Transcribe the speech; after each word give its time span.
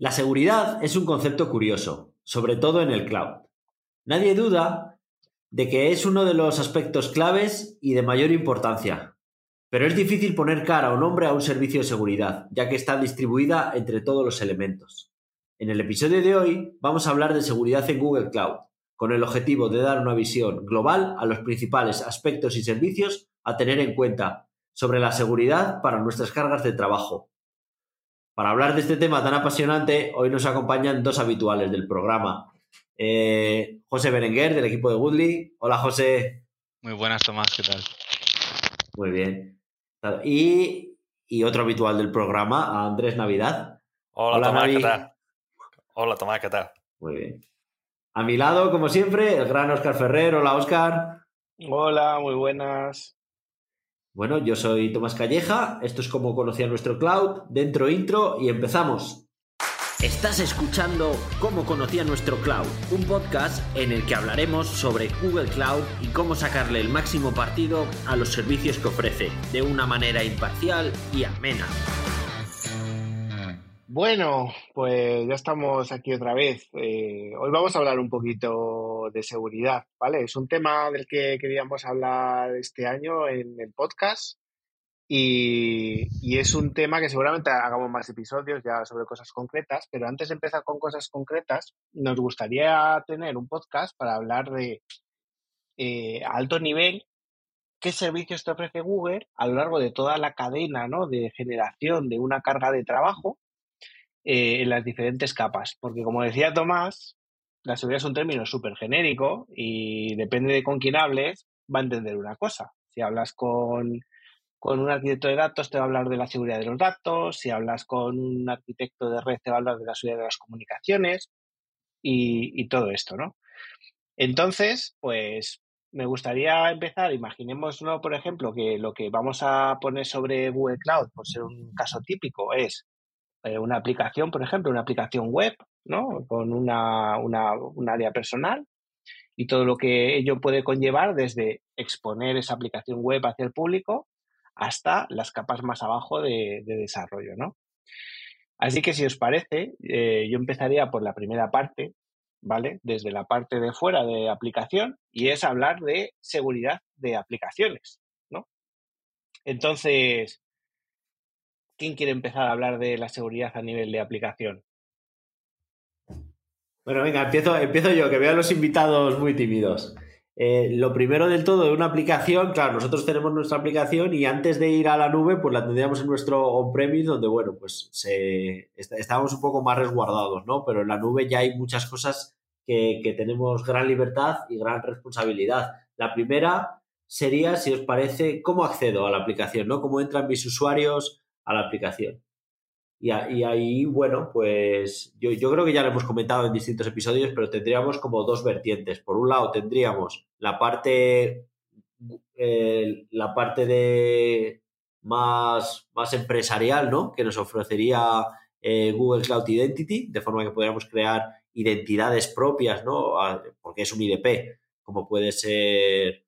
La 0.00 0.12
seguridad 0.12 0.78
es 0.84 0.94
un 0.94 1.04
concepto 1.04 1.50
curioso, 1.50 2.14
sobre 2.22 2.54
todo 2.54 2.82
en 2.82 2.92
el 2.92 3.04
cloud. 3.04 3.42
Nadie 4.04 4.36
duda 4.36 4.96
de 5.50 5.68
que 5.68 5.90
es 5.90 6.06
uno 6.06 6.24
de 6.24 6.34
los 6.34 6.60
aspectos 6.60 7.08
claves 7.08 7.76
y 7.80 7.94
de 7.94 8.02
mayor 8.02 8.30
importancia. 8.30 9.16
Pero 9.70 9.88
es 9.88 9.96
difícil 9.96 10.36
poner 10.36 10.62
cara 10.62 10.92
o 10.92 10.96
nombre 10.96 11.26
a 11.26 11.32
un 11.32 11.42
servicio 11.42 11.80
de 11.80 11.86
seguridad, 11.88 12.46
ya 12.52 12.68
que 12.68 12.76
está 12.76 12.96
distribuida 13.00 13.72
entre 13.74 14.00
todos 14.00 14.24
los 14.24 14.40
elementos. 14.40 15.12
En 15.58 15.68
el 15.68 15.80
episodio 15.80 16.22
de 16.22 16.36
hoy 16.36 16.78
vamos 16.80 17.08
a 17.08 17.10
hablar 17.10 17.34
de 17.34 17.42
seguridad 17.42 17.90
en 17.90 17.98
Google 17.98 18.30
Cloud, 18.30 18.58
con 18.94 19.10
el 19.10 19.24
objetivo 19.24 19.68
de 19.68 19.82
dar 19.82 20.00
una 20.00 20.14
visión 20.14 20.64
global 20.64 21.16
a 21.18 21.26
los 21.26 21.40
principales 21.40 22.02
aspectos 22.02 22.56
y 22.56 22.62
servicios 22.62 23.28
a 23.42 23.56
tener 23.56 23.80
en 23.80 23.96
cuenta 23.96 24.48
sobre 24.74 25.00
la 25.00 25.10
seguridad 25.10 25.82
para 25.82 25.98
nuestras 25.98 26.30
cargas 26.30 26.62
de 26.62 26.72
trabajo. 26.72 27.30
Para 28.38 28.50
hablar 28.50 28.76
de 28.76 28.82
este 28.82 28.96
tema 28.96 29.20
tan 29.20 29.34
apasionante, 29.34 30.12
hoy 30.14 30.30
nos 30.30 30.46
acompañan 30.46 31.02
dos 31.02 31.18
habituales 31.18 31.72
del 31.72 31.88
programa. 31.88 32.52
Eh, 32.96 33.80
José 33.88 34.12
Berenguer, 34.12 34.54
del 34.54 34.66
equipo 34.66 34.90
de 34.90 34.94
Woodley. 34.94 35.56
Hola, 35.58 35.76
José. 35.78 36.44
Muy 36.82 36.92
buenas, 36.92 37.20
Tomás, 37.20 37.48
¿qué 37.56 37.64
tal? 37.64 37.82
Muy 38.96 39.10
bien. 39.10 39.60
Y, 40.22 40.94
otro 41.42 41.62
habitual 41.62 41.98
del 41.98 42.12
programa, 42.12 42.86
Andrés 42.86 43.16
Navidad. 43.16 43.80
Hola, 44.12 44.46
Tomás, 44.46 44.68
¿qué 44.68 44.78
tal? 44.78 45.12
Hola, 45.94 46.14
Tomás, 46.14 46.38
¿qué 46.38 46.48
tal? 46.48 46.70
Muy 47.00 47.16
bien. 47.16 47.44
A 48.14 48.22
mi 48.22 48.36
lado, 48.36 48.70
como 48.70 48.88
siempre, 48.88 49.36
el 49.36 49.48
gran 49.48 49.68
Oscar 49.72 49.96
Ferrer. 49.96 50.36
Hola, 50.36 50.54
Oscar. 50.54 51.22
Hola, 51.68 52.20
muy 52.20 52.36
buenas. 52.36 53.17
Bueno, 54.18 54.38
yo 54.38 54.56
soy 54.56 54.92
Tomás 54.92 55.14
Calleja. 55.14 55.78
Esto 55.80 56.00
es 56.00 56.08
como 56.08 56.34
conocía 56.34 56.66
nuestro 56.66 56.98
cloud. 56.98 57.42
Dentro 57.50 57.88
intro 57.88 58.38
y 58.40 58.48
empezamos. 58.48 59.28
Estás 60.02 60.40
escuchando 60.40 61.12
Cómo 61.38 61.64
conocía 61.64 62.02
nuestro 62.02 62.36
cloud, 62.38 62.66
un 62.90 63.04
podcast 63.04 63.64
en 63.76 63.92
el 63.92 64.04
que 64.06 64.16
hablaremos 64.16 64.66
sobre 64.66 65.08
Google 65.22 65.48
Cloud 65.48 65.84
y 66.02 66.08
cómo 66.08 66.34
sacarle 66.34 66.80
el 66.80 66.88
máximo 66.88 67.32
partido 67.32 67.86
a 68.08 68.16
los 68.16 68.30
servicios 68.30 68.78
que 68.78 68.88
ofrece, 68.88 69.28
de 69.52 69.62
una 69.62 69.86
manera 69.86 70.24
imparcial 70.24 70.92
y 71.14 71.22
amena. 71.22 71.68
Bueno, 73.90 74.52
pues 74.74 75.26
ya 75.26 75.34
estamos 75.34 75.92
aquí 75.92 76.12
otra 76.12 76.34
vez. 76.34 76.68
Eh, 76.74 77.32
hoy 77.38 77.50
vamos 77.50 77.74
a 77.74 77.78
hablar 77.78 77.98
un 77.98 78.10
poquito 78.10 79.08
de 79.10 79.22
seguridad, 79.22 79.86
¿vale? 79.98 80.24
Es 80.24 80.36
un 80.36 80.46
tema 80.46 80.90
del 80.90 81.06
que 81.06 81.38
queríamos 81.40 81.86
hablar 81.86 82.54
este 82.56 82.86
año 82.86 83.26
en 83.28 83.58
el 83.58 83.72
podcast 83.72 84.38
y, 85.08 86.06
y, 86.20 86.38
es 86.38 86.54
un 86.54 86.74
tema 86.74 87.00
que 87.00 87.08
seguramente 87.08 87.50
hagamos 87.50 87.88
más 87.90 88.06
episodios 88.10 88.62
ya 88.62 88.84
sobre 88.84 89.06
cosas 89.06 89.32
concretas, 89.32 89.88
pero 89.90 90.06
antes 90.06 90.28
de 90.28 90.34
empezar 90.34 90.64
con 90.64 90.78
cosas 90.78 91.08
concretas, 91.08 91.74
nos 91.94 92.20
gustaría 92.20 93.02
tener 93.06 93.38
un 93.38 93.48
podcast 93.48 93.96
para 93.96 94.16
hablar 94.16 94.50
de 94.50 94.82
eh, 95.78 96.22
a 96.24 96.32
alto 96.36 96.60
nivel 96.60 97.06
qué 97.80 97.92
servicios 97.92 98.44
te 98.44 98.50
ofrece 98.50 98.82
Google 98.82 99.28
a 99.34 99.46
lo 99.46 99.54
largo 99.54 99.78
de 99.78 99.92
toda 99.92 100.18
la 100.18 100.34
cadena 100.34 100.88
¿no? 100.88 101.06
de 101.06 101.32
generación 101.34 102.10
de 102.10 102.18
una 102.18 102.42
carga 102.42 102.70
de 102.70 102.84
trabajo 102.84 103.38
eh, 104.24 104.62
en 104.62 104.70
las 104.70 104.84
diferentes 104.84 105.34
capas. 105.34 105.76
Porque 105.80 106.02
como 106.02 106.22
decía 106.22 106.52
Tomás, 106.52 107.16
la 107.64 107.76
seguridad 107.76 107.98
es 107.98 108.04
un 108.04 108.14
término 108.14 108.46
súper 108.46 108.76
genérico 108.76 109.46
y 109.54 110.14
depende 110.16 110.54
de 110.54 110.62
con 110.62 110.78
quién 110.78 110.96
hables, 110.96 111.46
va 111.74 111.80
a 111.80 111.82
entender 111.82 112.16
una 112.16 112.36
cosa. 112.36 112.72
Si 112.90 113.00
hablas 113.00 113.32
con, 113.32 114.00
con 114.58 114.80
un 114.80 114.90
arquitecto 114.90 115.28
de 115.28 115.36
datos, 115.36 115.70
te 115.70 115.78
va 115.78 115.84
a 115.84 115.86
hablar 115.86 116.08
de 116.08 116.16
la 116.16 116.26
seguridad 116.26 116.58
de 116.58 116.66
los 116.66 116.78
datos. 116.78 117.38
Si 117.38 117.50
hablas 117.50 117.84
con 117.84 118.18
un 118.18 118.48
arquitecto 118.48 119.10
de 119.10 119.20
red, 119.20 119.38
te 119.42 119.50
va 119.50 119.56
a 119.56 119.58
hablar 119.58 119.78
de 119.78 119.86
la 119.86 119.94
seguridad 119.94 120.18
de 120.18 120.24
las 120.24 120.38
comunicaciones 120.38 121.30
y, 122.02 122.60
y 122.60 122.68
todo 122.68 122.90
esto, 122.90 123.16
¿no? 123.16 123.36
Entonces, 124.16 124.96
pues 125.00 125.62
me 125.92 126.06
gustaría 126.06 126.70
empezar, 126.70 127.12
imaginemos, 127.12 127.82
¿no? 127.82 128.00
por 128.00 128.14
ejemplo, 128.14 128.52
que 128.52 128.78
lo 128.78 128.92
que 128.92 129.10
vamos 129.10 129.42
a 129.42 129.78
poner 129.80 130.06
sobre 130.06 130.50
Google 130.50 130.78
Cloud, 130.78 131.08
por 131.14 131.26
ser 131.26 131.42
un 131.42 131.72
caso 131.74 132.00
típico, 132.00 132.52
es 132.52 132.86
eh, 133.44 133.58
una 133.58 133.76
aplicación, 133.76 134.30
por 134.30 134.42
ejemplo, 134.42 134.70
una 134.70 134.80
aplicación 134.80 135.28
web, 135.30 135.54
¿no? 135.84 136.26
Con 136.26 136.52
una, 136.52 137.18
una, 137.18 137.54
un 137.54 137.88
área 137.88 138.10
personal 138.10 138.66
y 139.36 139.46
todo 139.46 139.64
lo 139.64 139.76
que 139.76 140.16
ello 140.16 140.40
puede 140.40 140.64
conllevar 140.64 141.14
desde 141.14 141.62
exponer 141.76 142.36
esa 142.36 142.54
aplicación 142.54 142.98
web 143.00 143.24
hacia 143.24 143.44
el 143.44 143.52
público 143.52 144.08
hasta 144.56 145.06
las 145.10 145.30
capas 145.30 145.62
más 145.62 145.82
abajo 145.84 146.20
de, 146.20 146.64
desarrollo, 146.66 147.36
¿no? 147.36 147.56
Así 148.58 148.82
que 148.82 148.92
si 148.92 149.06
os 149.06 149.16
parece, 149.16 149.74
eh, 149.88 150.26
yo 150.28 150.36
empezaría 150.36 150.90
por 150.90 151.04
la 151.04 151.14
primera 151.14 151.52
parte, 151.52 151.94
¿vale? 152.42 152.80
Desde 152.82 153.12
la 153.12 153.24
parte 153.24 153.60
de 153.60 153.72
fuera 153.72 154.04
de 154.04 154.28
aplicación 154.28 154.98
y 155.12 155.28
es 155.28 155.44
hablar 155.44 155.78
de 155.78 156.14
seguridad 156.20 156.80
de 156.96 157.14
aplicaciones, 157.14 158.00
¿no? 158.30 158.48
Entonces, 159.44 160.42
¿Quién 161.78 161.94
quiere 161.94 162.10
empezar 162.10 162.42
a 162.42 162.50
hablar 162.50 162.80
de 162.80 162.98
la 162.98 163.08
seguridad 163.08 163.52
a 163.54 163.62
nivel 163.62 163.92
de 163.92 164.00
aplicación? 164.00 164.64
Bueno, 166.84 167.02
venga, 167.02 167.22
empiezo, 167.22 167.92
yo, 167.92 168.10
que 168.10 168.18
veo 168.18 168.32
a 168.32 168.34
los 168.34 168.50
invitados 168.50 169.18
muy 169.20 169.36
tímidos. 169.36 169.94
Eh, 170.34 170.70
lo 170.72 170.92
primero 170.92 171.28
del 171.28 171.44
todo 171.44 171.64
de 171.64 171.72
una 171.72 171.84
aplicación, 171.84 172.52
claro, 172.52 172.72
nosotros 172.72 173.06
tenemos 173.06 173.32
nuestra 173.32 173.58
aplicación 173.58 174.12
y 174.12 174.24
antes 174.24 174.58
de 174.58 174.70
ir 174.70 174.88
a 174.88 174.96
la 174.96 175.08
nube, 175.08 175.36
pues 175.36 175.52
la 175.52 175.64
tendríamos 175.64 176.00
en 176.00 176.06
nuestro 176.06 176.48
on-premise, 176.48 177.06
donde, 177.06 177.28
bueno, 177.28 177.54
pues 177.58 177.90
estábamos 178.74 179.32
un 179.34 179.40
poco 179.40 179.62
más 179.62 179.78
resguardados, 179.78 180.46
¿no? 180.46 180.64
Pero 180.64 180.82
en 180.82 180.88
la 180.88 180.98
nube 180.98 181.28
ya 181.28 181.40
hay 181.40 181.56
muchas 181.56 181.86
cosas 181.86 182.36
que 182.66 183.14
tenemos 183.16 183.64
gran 183.64 183.86
libertad 183.86 184.38
y 184.48 184.58
gran 184.58 184.82
responsabilidad. 184.82 185.72
La 185.96 186.12
primera 186.12 186.82
sería, 187.06 187.56
si 187.56 187.72
os 187.72 187.80
parece, 187.80 188.42
cómo 188.42 188.64
accedo 188.64 189.06
a 189.06 189.10
la 189.10 189.18
aplicación, 189.18 189.68
¿no? 189.68 189.80
Cómo 189.80 190.00
entran 190.00 190.26
mis 190.26 190.44
usuarios, 190.44 191.22
a 191.48 191.54
la 191.54 191.60
aplicación. 191.60 192.22
Y, 193.00 193.10
ahí, 193.10 193.84
bueno, 193.84 194.30
pues 194.32 195.14
yo, 195.20 195.30
yo, 195.30 195.52
creo 195.52 195.64
que 195.64 195.72
ya 195.72 195.82
lo 195.82 195.90
hemos 195.90 196.04
comentado 196.04 196.46
en 196.46 196.52
distintos 196.52 196.86
episodios, 196.86 197.30
pero 197.34 197.48
tendríamos 197.48 197.98
como 197.98 198.24
dos 198.24 198.44
vertientes. 198.44 198.98
Por 199.00 199.16
un 199.16 199.28
lado, 199.28 199.50
tendríamos 199.52 200.26
la 200.38 200.58
parte, 200.58 201.46
eh, 202.34 203.06
la 203.10 203.34
parte 203.34 203.66
de 203.66 204.62
más, 205.02 205.88
más 205.94 206.12
empresarial, 206.12 206.90
¿no? 206.90 207.12
Que 207.12 207.24
nos 207.24 207.38
ofrecería 207.38 208.24
eh, 208.60 208.92
Google 208.92 209.22
Cloud 209.22 209.48
Identity, 209.48 210.08
de 210.08 210.20
forma 210.20 210.44
que 210.44 210.50
podríamos 210.50 210.84
crear 210.86 211.22
identidades 211.54 212.26
propias, 212.28 212.84
¿no? 212.84 213.14
Porque 213.62 213.82
es 213.82 213.92
un 213.92 214.02
IDP, 214.02 214.58
como 214.82 215.08
puede 215.08 215.30
ser 215.32 216.24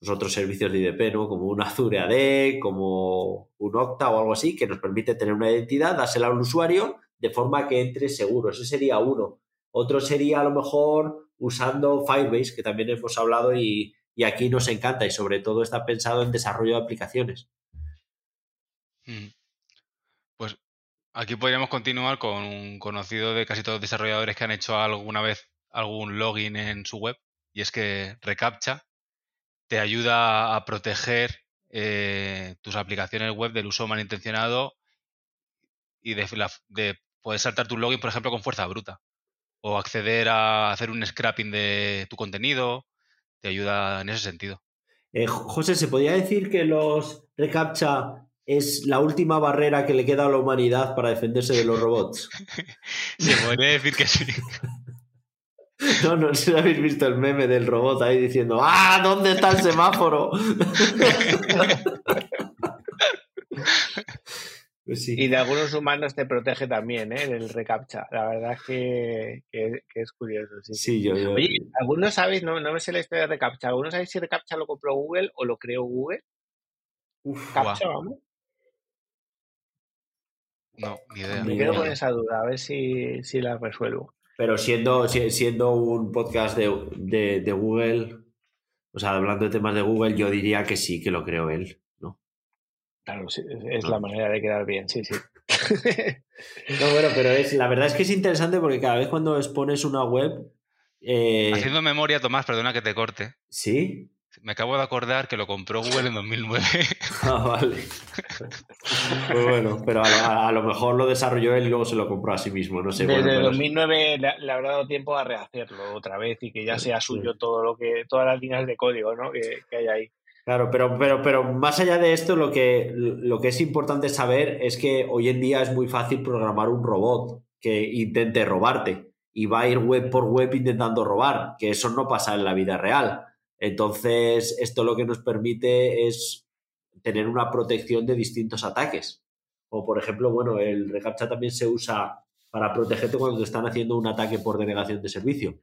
los 0.00 0.10
otros 0.10 0.32
servicios 0.32 0.70
de 0.70 0.78
IDP, 0.78 1.12
¿no? 1.12 1.28
Como 1.28 1.46
un 1.46 1.60
Azure 1.60 1.98
AD, 1.98 2.60
como 2.60 3.50
un 3.58 3.76
Okta 3.76 4.10
o 4.10 4.18
algo 4.18 4.32
así, 4.32 4.54
que 4.54 4.66
nos 4.66 4.78
permite 4.78 5.14
tener 5.14 5.34
una 5.34 5.50
identidad, 5.50 5.96
dársela 5.96 6.28
al 6.28 6.38
usuario 6.38 6.96
de 7.18 7.30
forma 7.30 7.66
que 7.66 7.80
entre 7.80 8.08
seguro. 8.08 8.50
Ese 8.50 8.64
sería 8.64 8.98
uno. 8.98 9.40
Otro 9.70 10.00
sería 10.00 10.40
a 10.40 10.44
lo 10.44 10.50
mejor 10.50 11.28
usando 11.38 12.04
Firebase, 12.06 12.54
que 12.54 12.62
también 12.62 12.90
hemos 12.90 13.18
hablado 13.18 13.54
y, 13.54 13.94
aquí 14.24 14.48
nos 14.48 14.66
encanta 14.68 15.06
y 15.06 15.10
sobre 15.10 15.40
todo 15.40 15.62
está 15.62 15.84
pensado 15.84 16.22
en 16.22 16.32
desarrollo 16.32 16.76
de 16.76 16.82
aplicaciones. 16.82 17.48
Mm. 19.06 19.28
Pues 20.36 20.56
aquí 21.12 21.36
podríamos 21.36 21.68
continuar 21.68 22.18
con 22.18 22.44
un 22.44 22.78
conocido 22.78 23.34
de 23.34 23.46
casi 23.46 23.62
todos 23.62 23.76
los 23.76 23.82
desarrolladores 23.82 24.36
que 24.36 24.44
han 24.44 24.50
hecho 24.50 24.76
alguna 24.76 25.22
vez 25.22 25.48
algún 25.70 26.18
login 26.18 26.56
en 26.56 26.86
su 26.86 26.98
web 26.98 27.16
y 27.52 27.60
es 27.60 27.70
que 27.70 28.16
reCAPTCHA 28.22 28.87
te 29.68 29.78
ayuda 29.78 30.56
a 30.56 30.64
proteger 30.64 31.44
eh, 31.70 32.56
tus 32.62 32.76
aplicaciones 32.76 33.30
web 33.32 33.52
del 33.52 33.66
uso 33.66 33.86
malintencionado 33.86 34.74
y 36.00 36.14
de, 36.14 36.98
poder 37.20 37.40
saltar 37.40 37.68
tu 37.68 37.76
login, 37.76 38.00
por 38.00 38.08
ejemplo, 38.08 38.30
con 38.30 38.42
fuerza 38.42 38.66
bruta. 38.66 39.00
O 39.60 39.76
acceder 39.76 40.28
a 40.28 40.72
hacer 40.72 40.90
un 40.90 41.04
scrapping 41.04 41.50
de 41.50 42.06
tu 42.08 42.16
contenido. 42.16 42.86
Te 43.40 43.48
ayuda 43.48 44.00
en 44.00 44.08
ese 44.08 44.20
sentido. 44.20 44.62
Eh, 45.12 45.26
José, 45.26 45.74
¿se 45.74 45.88
podría 45.88 46.12
decir 46.12 46.50
que 46.50 46.64
los 46.64 47.24
reCAPTCHA 47.36 48.26
es 48.46 48.86
la 48.86 49.00
última 49.00 49.38
barrera 49.38 49.84
que 49.84 49.94
le 49.94 50.06
queda 50.06 50.26
a 50.26 50.28
la 50.28 50.38
humanidad 50.38 50.94
para 50.94 51.10
defenderse 51.10 51.54
de 51.54 51.64
los 51.64 51.78
robots? 51.78 52.30
Se 53.18 53.36
podría 53.44 53.72
decir 53.72 53.94
que 53.94 54.06
sí. 54.06 54.24
No, 56.02 56.16
no 56.16 56.34
sé 56.34 56.50
si 56.50 56.56
habéis 56.56 56.80
visto 56.80 57.06
el 57.06 57.16
meme 57.16 57.46
del 57.46 57.66
robot 57.66 58.02
ahí 58.02 58.18
diciendo 58.20 58.58
¡Ah! 58.60 59.00
¿Dónde 59.02 59.32
está 59.32 59.50
el 59.50 59.58
semáforo? 59.58 60.30
Pues 64.88 65.04
sí. 65.04 65.16
Y 65.18 65.28
de 65.28 65.36
algunos 65.36 65.74
humanos 65.74 66.14
te 66.14 66.24
protege 66.24 66.66
también, 66.66 67.12
¿eh? 67.12 67.26
Del 67.26 67.50
recaptcha. 67.50 68.06
La 68.10 68.26
verdad 68.26 68.52
es 68.52 68.62
que, 68.62 69.42
es 69.94 70.12
curioso. 70.12 70.54
Sí, 70.62 70.74
sí 70.74 71.02
yo, 71.02 71.14
yo, 71.14 71.32
Oye, 71.32 71.58
¿algunos 71.78 72.14
sabéis? 72.14 72.42
No, 72.42 72.58
no 72.58 72.72
me 72.72 72.80
sé 72.80 72.92
la 72.92 73.00
historia 73.00 73.24
de 73.24 73.34
recaptcha. 73.34 73.68
¿Algunos 73.68 73.92
sabéis 73.92 74.08
si 74.08 74.18
recaptcha 74.18 74.56
lo 74.56 74.66
compró 74.66 74.94
Google 74.94 75.30
o 75.34 75.44
lo 75.44 75.58
creó 75.58 75.82
Google? 75.82 76.22
Uf, 77.22 77.52
captcha, 77.52 77.86
vamos. 77.86 78.14
No, 80.78 80.98
ni 81.14 81.20
idea. 81.20 81.44
Me 81.44 81.58
quedo 81.58 81.74
con 81.74 81.86
esa 81.86 82.08
duda, 82.08 82.40
a 82.40 82.46
ver 82.46 82.58
si, 82.58 83.22
si 83.24 83.42
la 83.42 83.58
resuelvo. 83.58 84.14
Pero 84.38 84.56
siendo, 84.56 85.08
si- 85.08 85.30
siendo 85.32 85.72
un 85.72 86.12
podcast 86.12 86.56
de, 86.56 86.72
de- 86.96 87.40
de 87.40 87.52
Google, 87.52 88.18
o 88.92 88.98
sea, 89.00 89.16
hablando 89.16 89.44
de 89.46 89.50
temas 89.50 89.74
de 89.74 89.82
Google, 89.82 90.16
yo 90.16 90.30
diría 90.30 90.62
que 90.62 90.76
sí, 90.76 91.02
que 91.02 91.10
lo 91.10 91.24
creo 91.24 91.50
él, 91.50 91.80
¿no? 91.98 92.20
Claro, 93.04 93.28
sí, 93.28 93.42
es 93.72 93.82
la 93.88 93.98
manera 93.98 94.28
de 94.28 94.40
quedar 94.40 94.64
bien, 94.64 94.88
sí, 94.88 95.02
sí. 95.04 95.14
No, 96.80 96.90
bueno, 96.92 97.08
pero 97.16 97.30
es, 97.30 97.52
la 97.54 97.66
verdad 97.66 97.86
es 97.88 97.94
que 97.94 98.02
es 98.04 98.10
interesante 98.10 98.60
porque 98.60 98.80
cada 98.80 98.94
vez 98.96 99.08
cuando 99.08 99.36
expones 99.36 99.84
una 99.84 100.04
web, 100.04 100.30
eh, 101.00 101.50
Haciendo 101.52 101.82
memoria, 101.82 102.20
Tomás, 102.20 102.46
perdona 102.46 102.72
que 102.72 102.80
te 102.82 102.94
corte. 102.94 103.34
¿sí? 103.48 104.08
Me 104.42 104.52
acabo 104.52 104.76
de 104.76 104.82
acordar 104.82 105.28
que 105.28 105.36
lo 105.36 105.46
compró 105.46 105.80
Google 105.82 106.08
en 106.08 106.14
2009. 106.14 106.62
Ah, 107.22 107.44
vale. 107.46 107.76
Pues 109.32 109.44
bueno, 109.44 109.82
pero 109.84 110.02
a, 110.04 110.08
lo- 110.08 110.16
a- 110.16 110.48
a 110.48 110.52
lo 110.52 110.62
mejor 110.62 110.94
lo 110.94 111.06
desarrolló 111.06 111.54
él 111.54 111.66
y 111.66 111.68
luego 111.68 111.84
se 111.84 111.96
lo 111.96 112.08
compró 112.08 112.32
a 112.32 112.38
sí 112.38 112.50
mismo, 112.50 112.80
no 112.82 112.92
sé. 112.92 113.04
bueno, 113.06 113.22
Desde 113.24 113.36
pero- 113.38 113.46
2009 113.48 114.18
le, 114.18 114.38
le 114.38 114.52
habrá 114.52 114.70
dado 114.70 114.86
tiempo 114.86 115.16
a 115.16 115.24
rehacerlo 115.24 115.94
otra 115.94 116.16
vez 116.18 116.38
y 116.42 116.52
que 116.52 116.64
ya 116.64 116.78
sea 116.78 117.00
suyo 117.00 117.36
todo 117.36 117.62
lo 117.62 117.76
que, 117.76 118.04
todas 118.08 118.26
las 118.26 118.40
líneas 118.40 118.66
de 118.66 118.76
código 118.76 119.14
¿no? 119.16 119.30
que, 119.32 119.40
que 119.68 119.76
hay 119.76 119.88
ahí. 119.88 120.10
Claro, 120.44 120.70
pero, 120.70 120.96
pero, 120.98 121.20
pero 121.22 121.44
más 121.44 121.78
allá 121.80 121.98
de 121.98 122.12
esto, 122.12 122.34
lo 122.36 122.50
que, 122.50 122.90
lo 122.94 123.40
que 123.40 123.48
es 123.48 123.60
importante 123.60 124.08
saber 124.08 124.58
es 124.62 124.76
que 124.78 125.06
hoy 125.10 125.28
en 125.28 125.40
día 125.40 125.60
es 125.60 125.72
muy 125.74 125.88
fácil 125.88 126.22
programar 126.22 126.68
un 126.68 126.82
robot 126.84 127.42
que 127.60 127.82
intente 127.82 128.44
robarte 128.44 129.10
y 129.34 129.46
va 129.46 129.60
a 129.62 129.68
ir 129.68 129.78
web 129.78 130.08
por 130.08 130.24
web 130.24 130.54
intentando 130.54 131.04
robar, 131.04 131.54
que 131.58 131.70
eso 131.70 131.90
no 131.90 132.08
pasa 132.08 132.34
en 132.34 132.44
la 132.44 132.54
vida 132.54 132.78
real. 132.78 133.24
Entonces, 133.58 134.56
esto 134.60 134.84
lo 134.84 134.96
que 134.96 135.04
nos 135.04 135.18
permite 135.18 136.06
es 136.06 136.46
tener 137.02 137.26
una 137.28 137.50
protección 137.50 138.06
de 138.06 138.14
distintos 138.14 138.64
ataques. 138.64 139.22
O, 139.70 139.84
por 139.84 139.98
ejemplo, 139.98 140.30
bueno, 140.30 140.58
el 140.58 140.88
reCAPTCHA 140.90 141.28
también 141.28 141.52
se 141.52 141.66
usa 141.66 142.24
para 142.50 142.72
protegerte 142.72 143.18
cuando 143.18 143.38
te 143.38 143.44
están 143.44 143.66
haciendo 143.66 143.96
un 143.96 144.06
ataque 144.06 144.38
por 144.38 144.58
denegación 144.58 145.02
de 145.02 145.08
servicio 145.08 145.58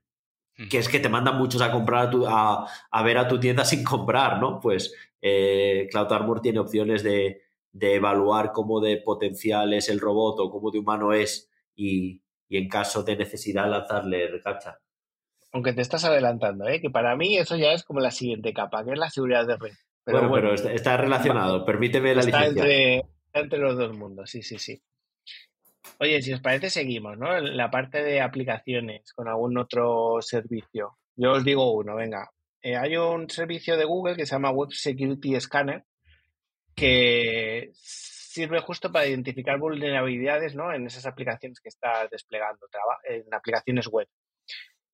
que 0.70 0.78
es 0.78 0.88
que 0.88 1.00
te 1.00 1.10
mandan 1.10 1.38
muchos 1.38 1.62
a 1.62 1.72
comprar 1.72 2.08
a, 2.08 2.10
tu- 2.10 2.26
a, 2.28 2.66
a 2.90 3.04
ver 3.04 3.18
a 3.18 3.28
tu 3.28 3.40
tienda 3.40 3.66
sin 3.66 3.84
comprar, 3.84 4.40
¿no? 4.40 4.60
Pues 4.62 4.94
eh, 5.22 5.88
Cloud 5.92 6.12
Armor 6.14 6.42
tiene 6.42 6.60
opciones 6.60 7.04
de, 7.04 7.42
de 7.74 7.96
evaluar 7.96 8.54
cómo 8.54 8.80
de 8.80 8.98
potencial 8.98 9.74
es 9.74 9.90
el 9.90 10.00
robot 10.00 10.40
o 10.40 10.50
cómo 10.50 10.72
de 10.72 10.80
humano 10.80 11.12
es 11.12 11.50
y, 11.76 12.22
y 12.48 12.58
en 12.58 12.70
caso 12.70 13.04
de 13.04 13.18
necesidad 13.18 13.70
lanzarle 13.70 14.28
recaptcha. 14.30 14.80
Aunque 15.56 15.72
te 15.72 15.82
estás 15.82 16.04
adelantando, 16.04 16.68
¿eh? 16.68 16.82
que 16.82 16.90
para 16.90 17.16
mí 17.16 17.38
eso 17.38 17.56
ya 17.56 17.72
es 17.72 17.86
como 17.86 18.02
la 18.02 18.12
siguiente 18.12 18.54
capa, 18.54 18.84
que 18.84 18.92
es 18.92 19.00
la 19.00 19.10
seguridad 19.10 19.48
de 19.48 19.56
red. 19.56 19.72
Pero 20.04 20.18
bueno, 20.18 20.30
bueno, 20.30 20.50
pero 20.54 20.74
está, 20.76 20.98
relacionado. 20.98 21.66
Permíteme 21.66 22.14
la 22.14 22.20
está 22.20 22.40
licencia. 22.42 22.64
entre, 22.64 22.96
está 22.98 23.40
entre 23.40 23.60
los 23.60 23.78
dos 23.78 23.98
mundos, 23.98 24.30
sí, 24.30 24.42
sí, 24.42 24.60
sí. 24.60 24.82
Oye, 26.02 26.22
si 26.22 26.34
os 26.34 26.42
parece, 26.42 26.70
seguimos, 26.70 27.18
¿no? 27.18 27.40
La 27.40 27.72
parte 27.72 28.04
de 28.04 28.20
aplicaciones 28.20 29.14
con 29.14 29.30
algún 29.30 29.58
otro 29.58 30.18
servicio. 30.20 30.98
Yo 31.16 31.32
os 31.32 31.46
digo 31.46 31.72
uno, 31.72 31.96
venga. 31.96 32.30
Eh, 32.62 32.76
hay 32.76 32.98
un 32.98 33.30
servicio 33.30 33.78
de 33.78 33.86
Google 33.86 34.18
que 34.18 34.26
se 34.26 34.36
llama 34.36 34.52
Web 34.52 34.72
Security 34.74 35.40
Scanner 35.40 35.86
que 36.76 37.72
sirve 37.76 38.60
justo 38.60 38.92
para 38.92 39.08
identificar 39.08 39.58
vulnerabilidades 39.58 40.54
¿no? 40.54 40.74
en 40.74 40.86
esas 40.86 41.06
aplicaciones 41.06 41.62
que 41.62 41.70
estás 41.70 42.10
desplegando, 42.10 42.68
en 43.06 43.34
aplicaciones 43.34 43.88
web. 43.88 44.10